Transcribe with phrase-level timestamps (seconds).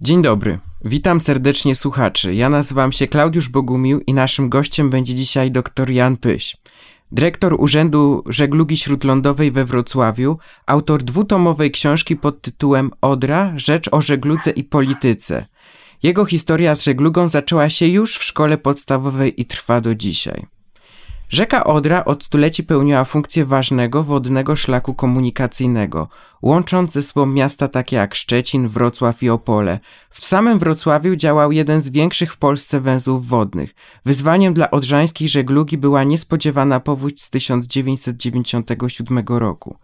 [0.00, 2.34] Dzień dobry, witam serdecznie słuchaczy.
[2.34, 6.56] Ja nazywam się Klaudiusz Bogumił i naszym gościem będzie dzisiaj dr Jan Pyś.
[7.12, 14.50] Dyrektor Urzędu Żeglugi Śródlądowej we Wrocławiu, autor dwutomowej książki pod tytułem Odra– Rzecz o żegludze
[14.50, 15.46] i polityce.
[16.02, 20.46] Jego historia z żeglugą zaczęła się już w szkole podstawowej i trwa do dzisiaj.
[21.28, 26.08] Rzeka Odra od stuleci pełniła funkcję ważnego wodnego szlaku komunikacyjnego,
[26.42, 29.78] łącząc ze sobą miasta takie jak Szczecin, Wrocław i Opole.
[30.10, 33.74] W samym Wrocławiu działał jeden z większych w Polsce węzłów wodnych.
[34.04, 39.76] Wyzwaniem dla odrzańskiej żeglugi była niespodziewana powódź z 1997 roku.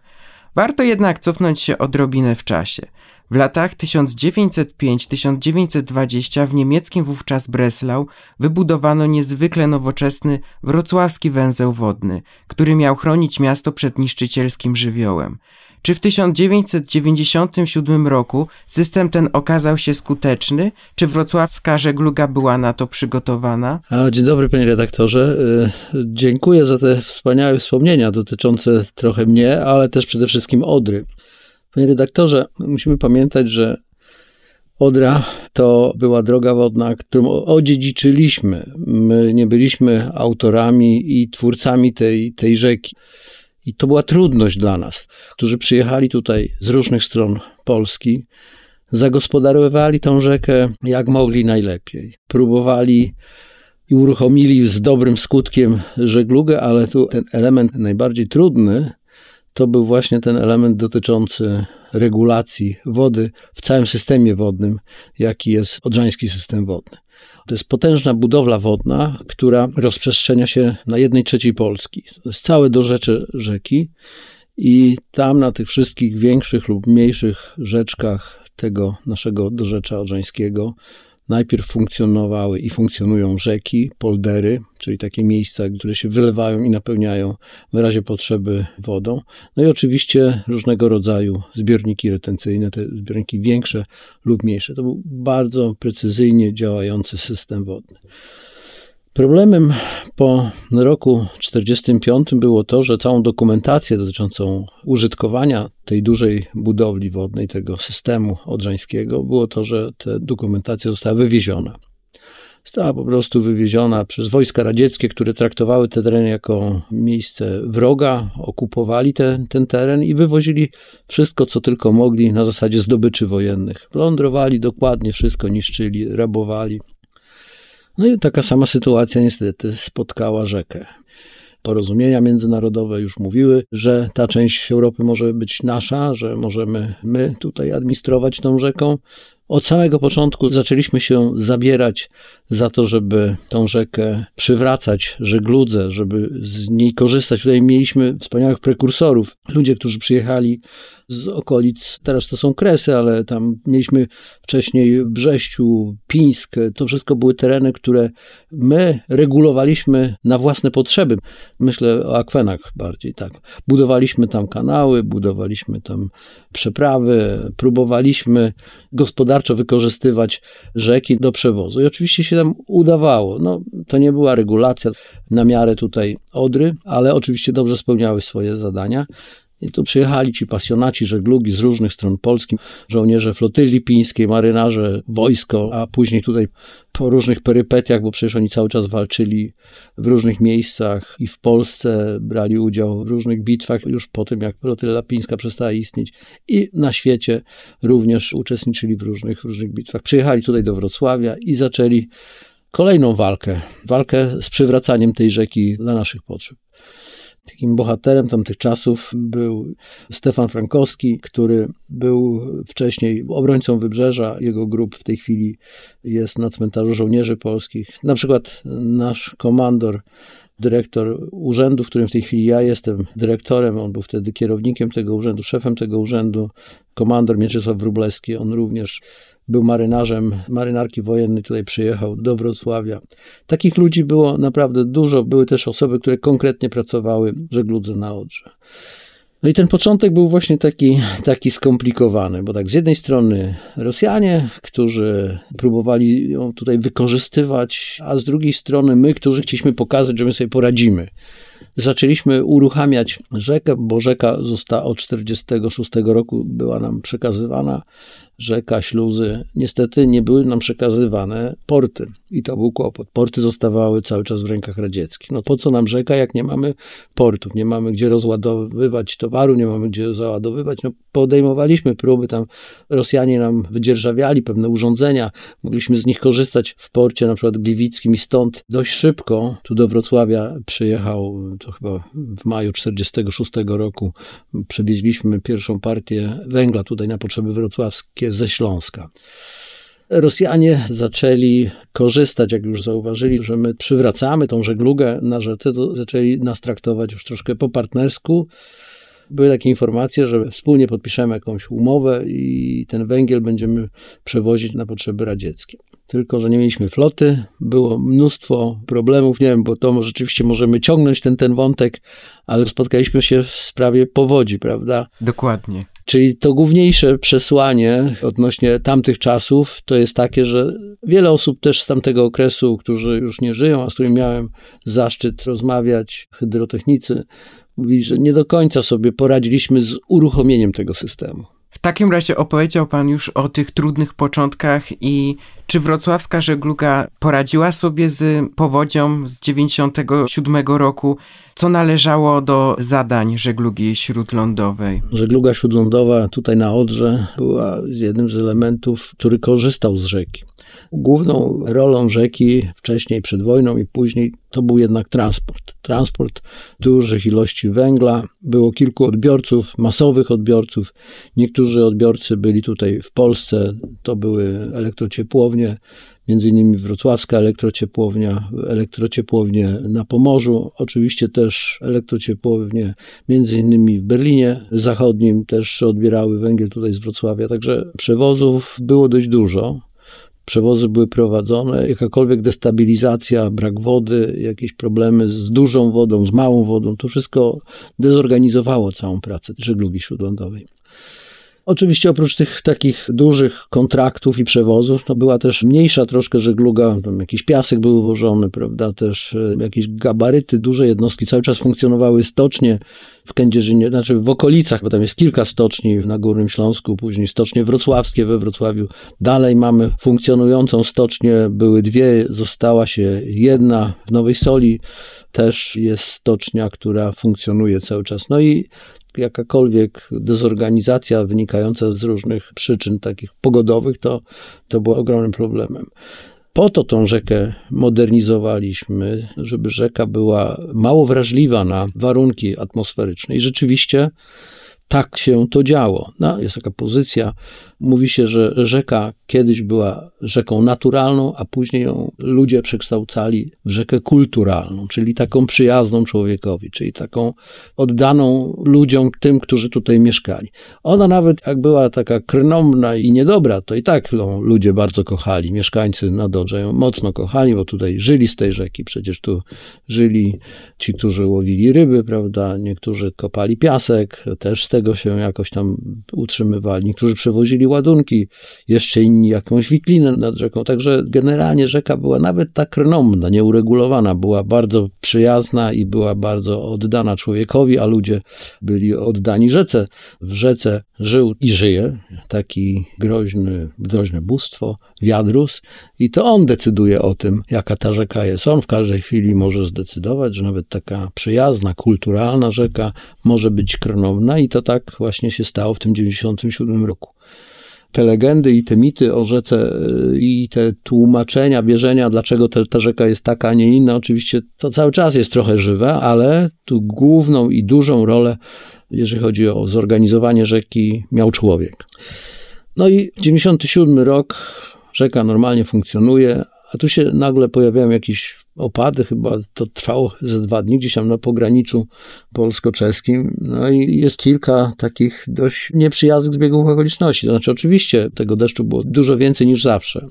[0.55, 2.87] Warto jednak cofnąć się odrobinę w czasie.
[3.31, 8.07] W latach 1905-1920 w niemieckim wówczas Breslau
[8.39, 15.37] wybudowano niezwykle nowoczesny wrocławski węzeł wodny, który miał chronić miasto przed niszczycielskim żywiołem.
[15.83, 20.71] Czy w 1997 roku system ten okazał się skuteczny?
[20.95, 23.79] Czy wrocławska żegluga była na to przygotowana?
[23.89, 25.37] A, dzień dobry, panie redaktorze.
[25.93, 31.05] Y, dziękuję za te wspaniałe wspomnienia dotyczące trochę mnie, ale też przede wszystkim Odry.
[31.73, 33.77] Panie redaktorze, musimy pamiętać, że
[34.79, 38.71] Odra to była droga wodna, którą odziedziczyliśmy.
[38.87, 42.95] My nie byliśmy autorami i twórcami tej, tej rzeki.
[43.65, 48.25] I to była trudność dla nas, którzy przyjechali tutaj z różnych stron Polski,
[48.87, 52.13] zagospodarowywali tą rzekę jak mogli najlepiej.
[52.27, 53.13] Próbowali
[53.89, 58.91] i uruchomili z dobrym skutkiem żeglugę, ale tu ten element najbardziej trudny
[59.53, 64.79] to był właśnie ten element dotyczący regulacji wody w całym systemie wodnym,
[65.19, 66.97] jaki jest odrzański system wodny.
[67.47, 72.03] To jest potężna budowla wodna, która rozprzestrzenia się na jednej trzeciej Polski.
[72.23, 73.89] To jest całe dorzecze rzeki
[74.57, 80.75] i tam na tych wszystkich większych lub mniejszych rzeczkach tego naszego dorzecza odrzańskiego
[81.29, 87.35] Najpierw funkcjonowały i funkcjonują rzeki, poldery, czyli takie miejsca, które się wylewają i napełniają
[87.73, 89.21] w razie potrzeby wodą.
[89.57, 93.85] No i oczywiście różnego rodzaju zbiorniki retencyjne, te zbiorniki większe
[94.25, 94.75] lub mniejsze.
[94.75, 97.97] To był bardzo precyzyjnie działający system wodny.
[99.13, 99.73] Problemem
[100.15, 107.77] po roku 1945 było to, że całą dokumentację dotyczącą użytkowania tej dużej budowli wodnej, tego
[107.77, 111.75] systemu odrzańskiego, było to, że ta dokumentacja została wywieziona.
[112.65, 119.13] Została po prostu wywieziona przez wojska radzieckie, które traktowały te tereny jako miejsce wroga, okupowali
[119.13, 120.69] te, ten teren i wywozili
[121.07, 123.87] wszystko, co tylko mogli na zasadzie zdobyczy wojennych.
[123.91, 126.79] Plądrowali dokładnie wszystko, niszczyli, rabowali.
[127.97, 130.85] No i taka sama sytuacja niestety spotkała rzekę.
[131.61, 137.71] Porozumienia międzynarodowe już mówiły, że ta część Europy może być nasza, że możemy my tutaj
[137.71, 138.97] administrować tą rzeką.
[139.53, 142.09] Od samego początku zaczęliśmy się zabierać
[142.47, 147.41] za to, żeby tą rzekę przywracać żegludze, żeby z niej korzystać.
[147.41, 150.61] Tutaj mieliśmy wspaniałych prekursorów, ludzie, którzy przyjechali
[151.07, 154.07] z okolic, teraz to są Kresy, ale tam mieliśmy
[154.41, 158.09] wcześniej Brześciu, Pińsk, to wszystko były tereny, które
[158.51, 161.17] my regulowaliśmy na własne potrzeby.
[161.59, 163.31] Myślę o akwenach bardziej, tak.
[163.67, 166.09] Budowaliśmy tam kanały, budowaliśmy tam
[166.53, 168.53] przeprawy, próbowaliśmy
[169.43, 170.41] gospodarczo wykorzystywać
[170.75, 173.39] rzeki do przewozu i oczywiście się tam udawało.
[173.39, 174.91] No, to nie była regulacja
[175.31, 179.05] na miarę tutaj Odry, ale oczywiście dobrze spełniały swoje zadania.
[179.63, 182.57] I tu przyjechali ci pasjonaci żeglugi z różnych stron Polski,
[182.87, 186.47] żołnierze flotyli lipińskiej, marynarze, wojsko, a później tutaj
[186.91, 189.53] po różnych perypetiach, bo przecież oni cały czas walczyli
[189.97, 194.59] w różnych miejscach i w Polsce brali udział w różnych bitwach już po tym, jak
[194.59, 196.13] flotyla lapińska przestała istnieć
[196.47, 197.41] i na świecie
[197.83, 200.01] również uczestniczyli w różnych, w różnych bitwach.
[200.01, 202.07] Przyjechali tutaj do Wrocławia i zaczęli
[202.71, 206.57] kolejną walkę, walkę z przywracaniem tej rzeki dla naszych potrzeb.
[207.45, 209.73] Takim bohaterem tamtych czasów był
[210.11, 214.37] Stefan Frankowski, który był wcześniej obrońcą wybrzeża.
[214.39, 215.57] Jego grup w tej chwili
[216.03, 218.03] jest na cmentarzu żołnierzy polskich.
[218.03, 220.01] Na przykład nasz komandor
[220.59, 225.15] dyrektor urzędu, w którym w tej chwili ja jestem dyrektorem, on był wtedy kierownikiem tego
[225.15, 226.49] urzędu, szefem tego urzędu,
[226.93, 229.01] komandor Mieczysław Wróblewski, on również
[229.47, 233.01] był marynarzem marynarki wojennej, tutaj przyjechał do Wrocławia.
[233.47, 235.23] Takich ludzi było naprawdę dużo.
[235.23, 238.49] Były też osoby, które konkretnie pracowały w żegludze na Odrze.
[239.43, 244.49] No i ten początek był właśnie taki, taki skomplikowany, bo tak z jednej strony Rosjanie,
[244.61, 250.33] którzy próbowali ją tutaj wykorzystywać, a z drugiej strony my, którzy chcieliśmy pokazać, że my
[250.33, 251.07] sobie poradzimy.
[251.75, 257.81] Zaczęliśmy uruchamiać rzekę, bo rzeka została od 1946 roku była nam przekazywana
[258.37, 262.05] rzeka, śluzy, niestety nie były nam przekazywane porty.
[262.31, 263.07] I to był kłopot.
[263.13, 265.31] Porty zostawały cały czas w rękach radzieckich.
[265.31, 266.73] No po co nam rzeka, jak nie mamy
[267.15, 270.83] portów, nie mamy gdzie rozładowywać towaru, nie mamy gdzie załadowywać.
[270.83, 272.45] No podejmowaliśmy próby, tam
[272.89, 275.31] Rosjanie nam wydzierżawiali pewne urządzenia,
[275.63, 279.87] mogliśmy z nich korzystać w porcie na przykład gliwickim i stąd dość szybko tu do
[279.87, 284.13] Wrocławia przyjechał, to chyba w maju 46 roku,
[284.67, 289.09] przewieźliśmy pierwszą partię węgla tutaj na potrzeby wrocławskie ze Śląska.
[290.09, 296.37] Rosjanie zaczęli korzystać, jak już zauważyli, że my przywracamy tą żeglugę na rzece, to zaczęli
[296.37, 298.47] nas traktować już troszkę po partnersku.
[299.29, 303.89] Były takie informacje, że wspólnie podpiszemy jakąś umowę i ten węgiel będziemy
[304.23, 305.77] przewozić na potrzeby radzieckie.
[306.07, 311.21] Tylko, że nie mieliśmy floty, było mnóstwo problemów, nie wiem, bo to rzeczywiście możemy ciągnąć
[311.21, 312.01] ten, ten wątek,
[312.47, 315.07] ale spotkaliśmy się w sprawie powodzi, prawda?
[315.21, 315.85] Dokładnie.
[316.05, 320.73] Czyli to główniejsze przesłanie odnośnie tamtych czasów to jest takie, że
[321.03, 324.49] wiele osób też z tamtego okresu, którzy już nie żyją, a z którymi miałem
[324.85, 327.23] zaszczyt rozmawiać, hydrotechnicy,
[327.77, 331.45] mówili, że nie do końca sobie poradziliśmy z uruchomieniem tego systemu.
[331.69, 335.35] W takim razie opowiedział Pan już o tych trudnych początkach i
[335.73, 341.17] czy wrocławska żegluga poradziła sobie z powodzią z 97 roku?
[341.55, 345.01] Co należało do zadań żeglugi śródlądowej?
[345.11, 350.43] Żegluga śródlądowa tutaj na Odrze była jednym z elementów, który korzystał z rzeki.
[350.91, 355.73] Główną rolą rzeki wcześniej, przed wojną i później, to był jednak transport.
[355.81, 356.41] Transport
[356.79, 358.23] dużych ilości węgla.
[358.41, 360.93] Było kilku odbiorców, masowych odbiorców.
[361.37, 363.73] Niektórzy odbiorcy byli tutaj w Polsce,
[364.03, 365.62] to były elektrociepłownie,
[366.27, 372.93] między innymi wrocławska elektrociepłownia, elektrociepłownie na Pomorzu, oczywiście też elektrociepłownie
[373.29, 379.27] między innymi w Berlinie Zachodnim też odbierały węgiel tutaj z Wrocławia, także przewozów było dość
[379.27, 379.79] dużo
[380.45, 386.97] przewozy były prowadzone, jakakolwiek destabilizacja, brak wody, jakieś problemy z dużą wodą, z małą wodą,
[386.97, 387.57] to wszystko
[387.99, 390.67] dezorganizowało całą pracę żeglugi śródlądowej.
[391.65, 397.19] Oczywiście oprócz tych takich dużych kontraktów i przewozów, no była też mniejsza troszkę żegluga, tam
[397.19, 402.79] jakiś piasek był uwożony, prawda, też e, jakieś gabaryty, duże jednostki, cały czas funkcjonowały stocznie
[403.25, 407.63] w Kędzierzynie, znaczy w okolicach, bo tam jest kilka stoczni na Górnym Śląsku, później stocznie
[407.65, 408.87] wrocławskie we Wrocławiu.
[409.21, 414.79] Dalej mamy funkcjonującą stocznię, były dwie, została się jedna w Nowej Soli,
[415.31, 418.29] też jest stocznia, która funkcjonuje cały czas.
[418.29, 418.69] No i
[419.17, 424.21] jakakolwiek dezorganizacja wynikająca z różnych przyczyn takich pogodowych, to,
[424.67, 425.85] to było ogromnym problemem.
[426.53, 433.35] Po to tą rzekę modernizowaliśmy, żeby rzeka była mało wrażliwa na warunki atmosferyczne.
[433.35, 434.09] I rzeczywiście
[434.93, 436.11] tak się to działo.
[436.19, 437.33] No, jest taka pozycja,
[437.79, 443.99] mówi się, że rzeka kiedyś była rzeką naturalną, a później ją ludzie przekształcali w rzekę
[443.99, 447.33] kulturalną, czyli taką przyjazną człowiekowi, czyli taką
[447.77, 450.47] oddaną ludziom, tym, którzy tutaj mieszkali.
[450.83, 455.51] Ona nawet jak była taka krnomna i niedobra, to i tak ją ludzie bardzo kochali.
[455.51, 458.83] Mieszkańcy na Dodrze ją mocno kochali, bo tutaj żyli z tej rzeki.
[458.83, 459.41] Przecież tu
[459.87, 460.39] żyli
[460.77, 462.57] ci, którzy łowili ryby, prawda?
[462.57, 465.77] Niektórzy kopali piasek, też z tego się jakoś tam
[466.13, 466.85] utrzymywali.
[466.85, 468.27] Niektórzy przewozili ładunki,
[468.67, 470.63] jeszcze inni jakąś wiklinę nad rzeką.
[470.63, 477.15] Także generalnie rzeka była nawet tak renomna, nieuregulowana, była bardzo przyjazna i była bardzo oddana
[477.15, 478.21] człowiekowi, a ludzie
[478.61, 479.87] byli oddani rzece.
[480.21, 485.61] W rzece żył i żyje taki groźny, groźne bóstwo, wiadrus
[486.03, 488.47] i to on decyduje o tym, jaka ta rzeka jest.
[488.47, 492.93] On w każdej chwili może zdecydować, że nawet taka przyjazna, kulturalna rzeka
[493.25, 497.13] może być kronowna i to tak właśnie się stało w tym 97 roku
[497.93, 499.75] te legendy i te mity o rzece
[500.13, 504.41] y, i te tłumaczenia, wierzenia, dlaczego te, ta rzeka jest taka, a nie inna, oczywiście
[504.57, 508.37] to cały czas jest trochę żywe, ale tu główną i dużą rolę,
[508.91, 511.75] jeżeli chodzi o zorganizowanie rzeki, miał człowiek.
[512.77, 514.35] No i 97 rok,
[514.93, 520.63] rzeka normalnie funkcjonuje, a tu się nagle pojawiają jakieś opady, chyba to trwało ze dwa
[520.63, 521.87] dni, gdzieś tam na pograniczu
[522.33, 523.35] polsko-czeskim.
[523.41, 527.27] No i jest kilka takich dość nieprzyjaznych zbiegów okoliczności.
[527.27, 530.07] To znaczy, oczywiście tego deszczu było dużo więcej niż zawsze.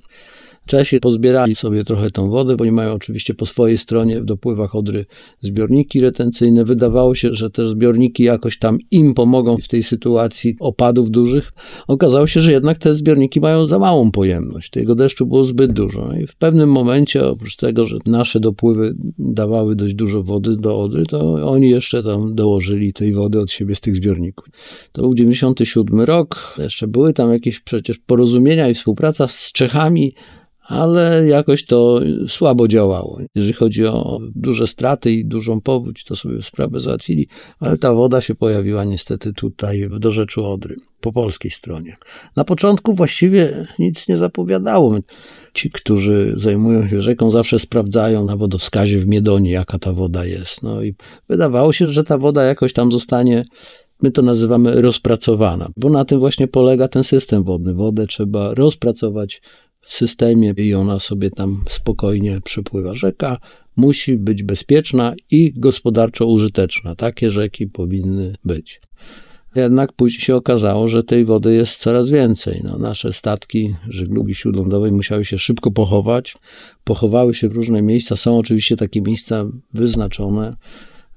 [0.66, 4.74] Czesi pozbierali sobie trochę tą wodę, bo oni mają oczywiście po swojej stronie w dopływach
[4.74, 5.06] Odry
[5.40, 6.64] zbiorniki retencyjne.
[6.64, 11.52] Wydawało się, że te zbiorniki jakoś tam im pomogą w tej sytuacji opadów dużych.
[11.86, 14.70] Okazało się, że jednak te zbiorniki mają za małą pojemność.
[14.70, 16.12] Tego deszczu było zbyt dużo.
[16.22, 21.04] I w pewnym momencie, oprócz tego, że nasze dopływy dawały dość dużo wody do Odry,
[21.04, 24.48] to oni jeszcze tam dołożyli tej wody od siebie z tych zbiorników.
[24.92, 26.54] To był 97 rok.
[26.58, 30.12] Jeszcze były tam jakieś przecież porozumienia i współpraca z Czechami
[30.62, 33.20] ale jakoś to słabo działało.
[33.34, 37.28] Jeżeli chodzi o duże straty i dużą powódź, to sobie sprawę załatwili,
[37.60, 41.96] ale ta woda się pojawiła niestety tutaj w dorzeczu Odry, po polskiej stronie.
[42.36, 44.98] Na początku właściwie nic nie zapowiadało.
[45.54, 50.62] Ci, którzy zajmują się rzeką, zawsze sprawdzają na wodowskazie w Miedonie, jaka ta woda jest.
[50.62, 50.94] No i
[51.28, 53.44] wydawało się, że ta woda jakoś tam zostanie
[54.02, 57.74] My to nazywamy rozpracowana, bo na tym właśnie polega ten system wodny.
[57.74, 59.42] Wodę trzeba rozpracować
[59.82, 62.94] w systemie i ona sobie tam spokojnie przepływa.
[62.94, 63.38] Rzeka
[63.76, 66.94] musi być bezpieczna i gospodarczo użyteczna.
[66.94, 68.80] Takie rzeki powinny być.
[69.56, 72.60] Jednak później się okazało, że tej wody jest coraz więcej.
[72.64, 76.36] No, nasze statki żeglugi śródlądowej musiały się szybko pochować.
[76.84, 78.16] Pochowały się w różne miejsca.
[78.16, 80.56] Są oczywiście takie miejsca wyznaczone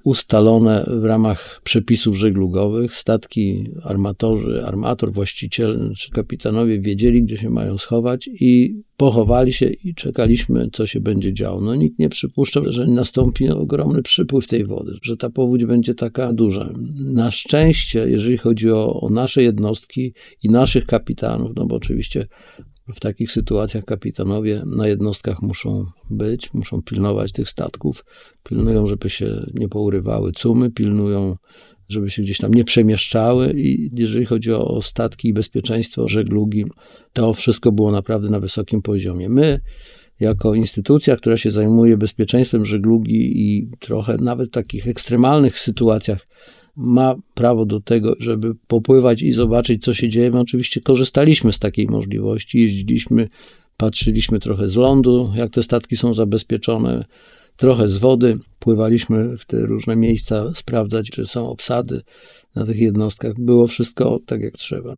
[0.06, 2.94] ustalone w ramach przepisów żeglugowych.
[2.94, 9.94] Statki, armatorzy, armator, właściciel czy kapitanowie wiedzieli, gdzie się mają schować i pochowali się i
[9.94, 11.60] czekaliśmy, co się będzie działo.
[11.60, 16.32] No nikt nie przypuszczał, że nastąpi ogromny przypływ tej wody, że ta powódź będzie taka
[16.32, 16.72] duża.
[17.14, 22.26] Na szczęście, jeżeli chodzi o, o nasze jednostki i naszych kapitanów, no bo oczywiście
[22.94, 28.04] w takich sytuacjach kapitanowie na jednostkach muszą być, muszą pilnować tych statków,
[28.44, 31.36] pilnują, żeby się nie pourywały cumy, pilnują,
[31.88, 36.64] żeby się gdzieś tam nie przemieszczały i jeżeli chodzi o statki i bezpieczeństwo żeglugi,
[37.12, 39.28] to wszystko było naprawdę na wysokim poziomie.
[39.28, 39.60] My
[40.20, 46.26] jako instytucja, która się zajmuje bezpieczeństwem żeglugi i trochę nawet w takich ekstremalnych sytuacjach
[46.76, 50.30] ma prawo do tego, żeby popływać i zobaczyć, co się dzieje.
[50.30, 53.28] My oczywiście korzystaliśmy z takiej możliwości, jeździliśmy,
[53.76, 57.04] patrzyliśmy trochę z lądu, jak te statki są zabezpieczone,
[57.56, 62.02] trochę z wody, pływaliśmy w te różne miejsca, sprawdzać, czy są obsady
[62.54, 63.32] na tych jednostkach.
[63.38, 64.94] Było wszystko tak, jak trzeba.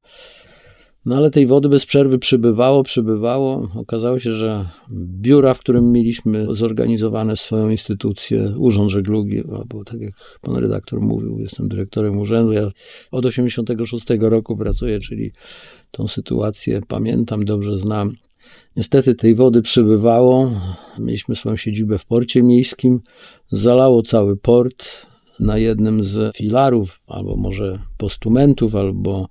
[1.08, 3.68] No ale tej wody bez przerwy przybywało, przybywało.
[3.74, 10.12] Okazało się, że biura, w którym mieliśmy zorganizowane swoją instytucję, Urząd Żeglugi, bo tak jak
[10.40, 12.52] pan redaktor mówił, jestem dyrektorem urzędu.
[12.52, 12.70] Ja
[13.10, 15.32] od 86 roku pracuję, czyli
[15.90, 18.12] tą sytuację pamiętam, dobrze znam.
[18.76, 20.50] Niestety tej wody przybywało.
[20.98, 23.00] Mieliśmy swoją siedzibę w porcie miejskim.
[23.46, 25.07] Zalało cały port
[25.40, 29.28] na jednym z filarów, albo może postumentów, albo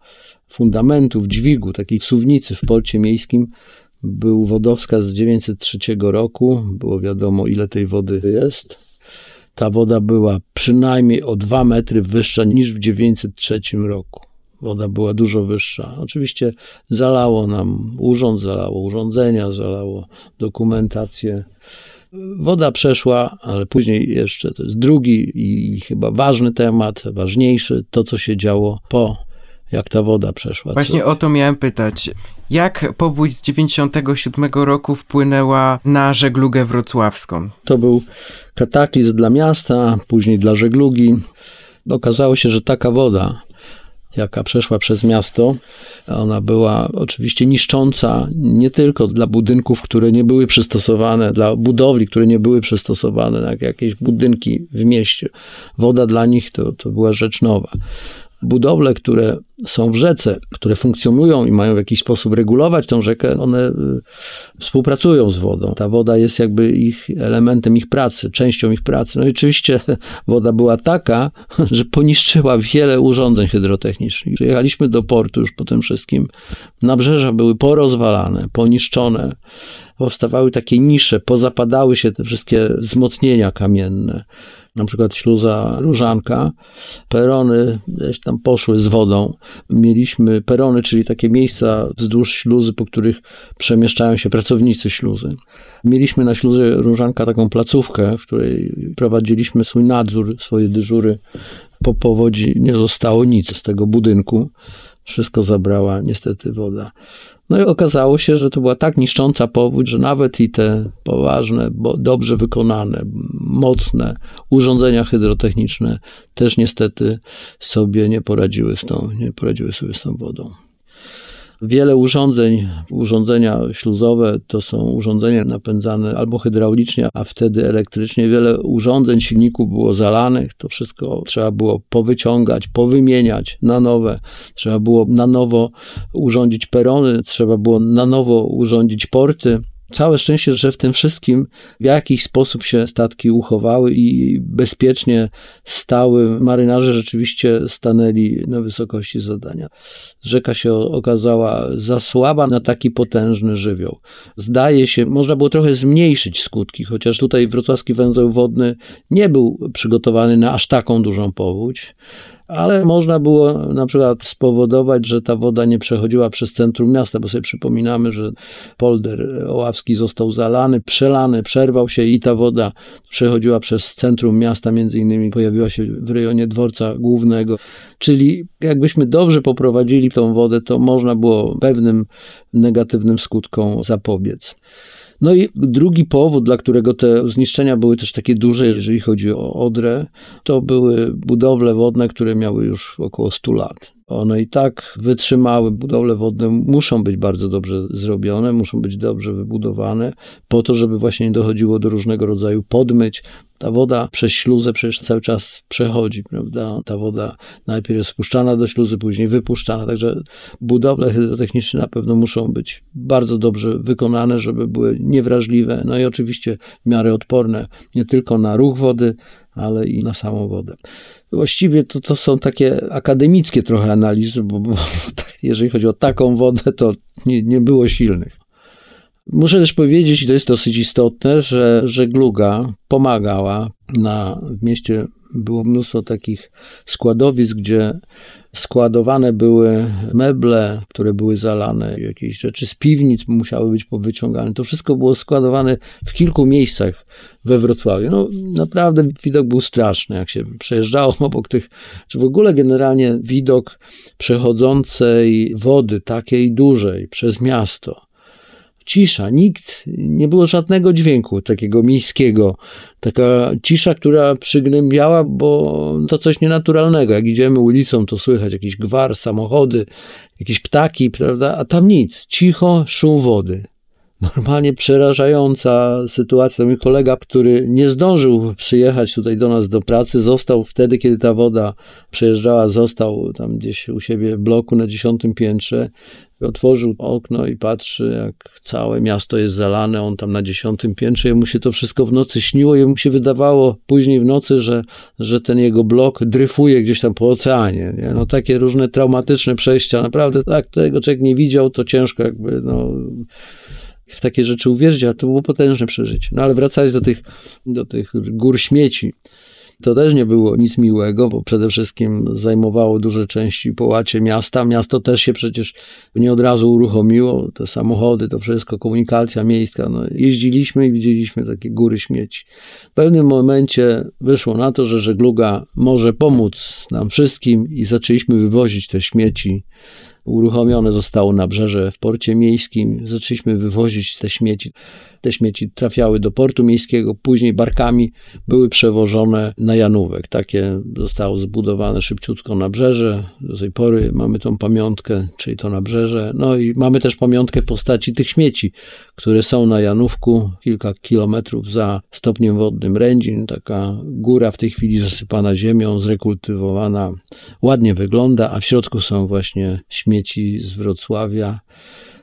[0.47, 3.47] fundamentów dźwigu, takiej suwnicy w porcie miejskim,
[4.03, 6.63] był wodowskaz z 903 roku.
[6.71, 8.77] Było wiadomo, ile tej wody jest.
[9.55, 14.21] Ta woda była przynajmniej o 2 metry wyższa niż w 903 roku.
[14.61, 15.95] Woda była dużo wyższa.
[15.99, 16.53] Oczywiście
[16.87, 20.07] zalało nam urząd, zalało urządzenia, zalało
[20.39, 21.43] dokumentację.
[22.37, 28.17] Woda przeszła, ale później jeszcze to jest drugi i chyba ważny temat, ważniejszy, to co
[28.17, 29.27] się działo po
[29.71, 30.73] jak ta woda przeszła.
[30.73, 32.09] Właśnie o to miałem pytać.
[32.49, 37.49] Jak powódź z 97 roku wpłynęła na żeglugę wrocławską?
[37.63, 38.03] To był
[38.55, 41.15] kataklizm dla miasta, później dla żeglugi.
[41.89, 43.41] Okazało się, że taka woda,
[44.17, 45.55] jaka przeszła przez miasto,
[46.07, 52.27] ona była oczywiście niszcząca nie tylko dla budynków, które nie były przystosowane, dla budowli, które
[52.27, 55.29] nie były przystosowane, jak jakieś budynki w mieście.
[55.77, 57.71] Woda dla nich to, to była rzecz nowa
[58.41, 63.39] budowle, które są w rzece, które funkcjonują i mają w jakiś sposób regulować tą rzekę,
[63.39, 63.73] one y,
[64.59, 65.73] współpracują z wodą.
[65.75, 69.19] Ta woda jest jakby ich elementem ich pracy, częścią ich pracy.
[69.19, 69.79] No i oczywiście
[70.27, 71.31] woda była taka,
[71.71, 74.35] że poniszczyła wiele urządzeń hydrotechnicznych.
[74.35, 76.27] Przyjechaliśmy do portu już po tym wszystkim.
[76.81, 79.35] Nabrzeża były porozwalane, poniszczone.
[79.97, 84.23] Powstawały takie nisze, pozapadały się te wszystkie wzmocnienia kamienne
[84.77, 86.51] na przykład śluza Różanka,
[87.09, 87.79] perony
[88.23, 89.33] tam poszły z wodą.
[89.69, 93.21] Mieliśmy perony, czyli takie miejsca wzdłuż śluzy, po których
[93.57, 95.35] przemieszczają się pracownicy śluzy.
[95.83, 101.19] Mieliśmy na śluzie Różanka taką placówkę, w której prowadziliśmy swój nadzór, swoje dyżury.
[101.83, 104.49] Po powodzi nie zostało nic z tego budynku.
[105.07, 106.91] Wszystko zabrała niestety woda.
[107.49, 111.69] No i okazało się, że to była tak niszcząca powódź, że nawet i te poważne,
[111.97, 113.05] dobrze wykonane,
[113.41, 114.15] mocne
[114.49, 115.99] urządzenia hydrotechniczne
[116.33, 117.19] też niestety
[117.59, 120.66] sobie nie poradziły z tą, nie poradziły sobie z tą wodą.
[121.61, 128.29] Wiele urządzeń, urządzenia śluzowe to są urządzenia napędzane albo hydraulicznie, a wtedy elektrycznie.
[128.29, 130.53] Wiele urządzeń, silników było zalanych.
[130.53, 134.19] To wszystko trzeba było powyciągać, powymieniać na nowe.
[134.53, 135.69] Trzeba było na nowo
[136.13, 139.59] urządzić perony, trzeba było na nowo urządzić porty.
[139.91, 141.47] Całe szczęście, że w tym wszystkim
[141.79, 145.29] w jakiś sposób się statki uchowały i bezpiecznie
[145.63, 146.39] stały.
[146.39, 149.67] Marynarze rzeczywiście stanęli na wysokości zadania.
[150.21, 153.99] Rzeka się okazała za słaba na taki potężny żywioł.
[154.35, 158.75] Zdaje się, można było trochę zmniejszyć skutki, chociaż tutaj wrocławski węzeł wodny
[159.11, 161.95] nie był przygotowany na aż taką dużą powódź
[162.47, 167.27] ale można było na przykład spowodować, że ta woda nie przechodziła przez centrum miasta, bo
[167.27, 168.31] sobie przypominamy, że
[168.77, 172.71] polder oławski został zalany, przelany, przerwał się i ta woda
[173.09, 177.57] przechodziła przez centrum miasta, między innymi pojawiła się w rejonie dworca głównego.
[177.97, 182.05] Czyli jakbyśmy dobrze poprowadzili tą wodę, to można było pewnym
[182.53, 184.55] negatywnym skutkom zapobiec.
[185.21, 189.53] No i drugi powód, dla którego te zniszczenia były też takie duże, jeżeli chodzi o
[189.53, 190.05] Odrę,
[190.43, 193.97] to były budowle wodne, które miały już około 100 lat.
[194.07, 200.13] One i tak wytrzymały, budowle wodne muszą być bardzo dobrze zrobione, muszą być dobrze wybudowane,
[200.47, 203.23] po to, żeby właśnie nie dochodziło do różnego rodzaju podmyć.
[203.57, 206.79] Ta woda przez śluzę przecież cały czas przechodzi, prawda?
[206.85, 207.35] Ta woda
[207.67, 210.21] najpierw jest wpuszczana do śluzy, później wypuszczana, także
[210.61, 216.57] budowle hydrotechniczne na pewno muszą być bardzo dobrze wykonane, żeby były niewrażliwe, no i oczywiście
[216.85, 219.15] w miarę odporne nie tylko na ruch wody,
[219.51, 220.75] ale i na samą wodę.
[221.31, 224.75] Właściwie to, to są takie akademickie trochę analizy, bo, bo
[225.43, 226.93] jeżeli chodzi o taką wodę, to
[227.25, 228.46] nie, nie było silnych.
[229.31, 233.69] Muszę też powiedzieć, i to jest dosyć istotne, że żegluga pomagała.
[233.93, 235.05] Na, w mieście
[235.35, 236.51] było mnóstwo takich
[236.85, 237.93] składowisk, gdzie
[238.55, 244.53] składowane były meble, które były zalane, jakieś rzeczy z piwnic musiały być powyciągane.
[244.53, 247.05] To wszystko było składowane w kilku miejscach
[247.45, 248.09] we Wrocławiu.
[248.11, 251.69] No, naprawdę widok był straszny, jak się przejeżdżało obok tych,
[252.07, 253.79] czy w ogóle generalnie widok
[254.17, 258.06] przechodzącej wody takiej dużej przez miasto
[258.87, 262.55] cisza, nikt, nie było żadnego dźwięku takiego miejskiego.
[262.99, 267.13] Taka cisza, która przygnębiała, bo to coś nienaturalnego.
[267.13, 269.85] Jak idziemy ulicą, to słychać jakiś gwar, samochody,
[270.39, 271.57] jakieś ptaki, prawda?
[271.57, 273.63] A tam nic, cicho, szum wody.
[274.21, 276.65] Normalnie przerażająca sytuacja.
[276.65, 281.33] Mój kolega, który nie zdążył przyjechać tutaj do nas do pracy, został wtedy, kiedy ta
[281.33, 281.73] woda
[282.11, 285.89] przejeżdżała, został tam gdzieś u siebie w bloku na dziesiątym piętrze
[286.41, 291.45] Otworzył okno i patrzy, jak całe miasto jest zalane, on tam na dziesiątym piętrze, jemu
[291.45, 294.81] się to wszystko w nocy śniło, jemu się wydawało później w nocy, że,
[295.19, 297.93] że ten jego blok dryfuje gdzieś tam po oceanie.
[297.97, 298.11] Nie?
[298.13, 302.91] No takie różne traumatyczne przejścia, naprawdę tak, tego człowiek nie widział, to ciężko jakby, no
[304.07, 306.29] w takie rzeczy uwierzyć, a to było potężne przeżycie.
[306.31, 307.21] No ale wracając do tych,
[307.65, 309.13] do tych gór śmieci,
[309.81, 314.65] to też nie było nic miłego, bo przede wszystkim zajmowało duże części połacie miasta.
[314.65, 315.73] Miasto też się przecież
[316.15, 319.89] nie od razu uruchomiło, te samochody, to wszystko, komunikacja miejska.
[319.89, 322.45] No, jeździliśmy i widzieliśmy takie góry śmieci.
[322.91, 328.87] W pewnym momencie wyszło na to, że żegluga może pomóc nam wszystkim i zaczęliśmy wywozić
[328.87, 329.63] te śmieci
[330.27, 333.07] uruchomione zostało nabrzeże w porcie miejskim.
[333.07, 334.73] Zaczęliśmy wywozić te śmieci.
[335.21, 338.11] Te śmieci trafiały do portu miejskiego, później barkami
[338.47, 340.27] były przewożone na Janówek.
[340.27, 343.23] Takie zostało zbudowane szybciutko nabrzeże.
[343.41, 346.31] Do tej pory mamy tą pamiątkę, czyli to nabrzeże.
[346.33, 348.71] No i mamy też pamiątkę w postaci tych śmieci,
[349.15, 353.47] które są na Janówku, kilka kilometrów za stopniem wodnym Rędzin.
[353.47, 357.11] Taka góra w tej chwili zasypana ziemią, zrekultywowana.
[357.61, 361.59] Ładnie wygląda, a w środku są właśnie śmieci z Wrocławia.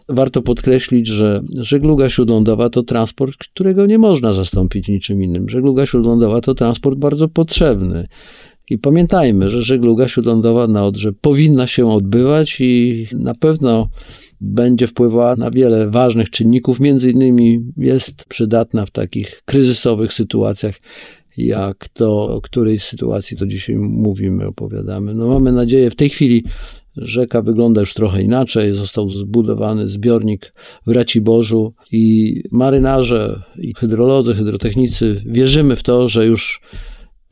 [0.09, 5.49] Warto podkreślić, że żegluga śródlądowa to transport, którego nie można zastąpić niczym innym.
[5.49, 8.09] Żegluga śródlądowa to transport bardzo potrzebny.
[8.71, 13.89] I pamiętajmy, że żegluga śródlądowa na Odrze powinna się odbywać i na pewno
[14.41, 20.75] będzie wpływała na wiele ważnych czynników, między innymi jest przydatna w takich kryzysowych sytuacjach,
[21.37, 25.15] jak to, o której sytuacji to dzisiaj mówimy, opowiadamy.
[25.15, 26.45] No mamy nadzieję, w tej chwili
[26.97, 28.77] Rzeka wygląda już trochę inaczej.
[28.77, 30.55] Został zbudowany zbiornik
[30.87, 36.61] w Raciborzu i marynarze, i hydrolodzy, hydrotechnicy wierzymy w to, że już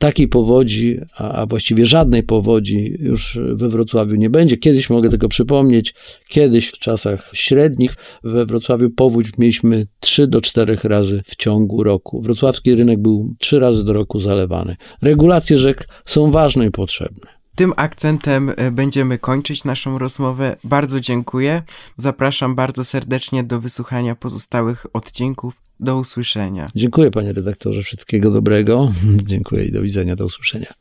[0.03, 4.57] takiej powodzi, a, właściwie żadnej powodzi już we Wrocławiu nie będzie.
[4.57, 5.93] Kiedyś mogę tego przypomnieć,
[6.29, 12.21] kiedyś w czasach średnich we Wrocławiu powódź mieliśmy 3 do 4 razy w ciągu roku.
[12.21, 14.75] Wrocławski rynek był 3 razy do roku zalewany.
[15.01, 17.32] Regulacje rzek są ważne i potrzebne.
[17.55, 20.55] Tym akcentem e, będziemy kończyć naszą rozmowę.
[20.63, 21.61] Bardzo dziękuję.
[21.97, 25.63] Zapraszam bardzo serdecznie do wysłuchania pozostałych odcinków.
[25.79, 26.71] Do usłyszenia.
[26.75, 28.91] Dziękuję panie redaktorze, wszystkiego dobrego.
[29.31, 30.73] Dziękuję i do widzenia, do usłyszenia.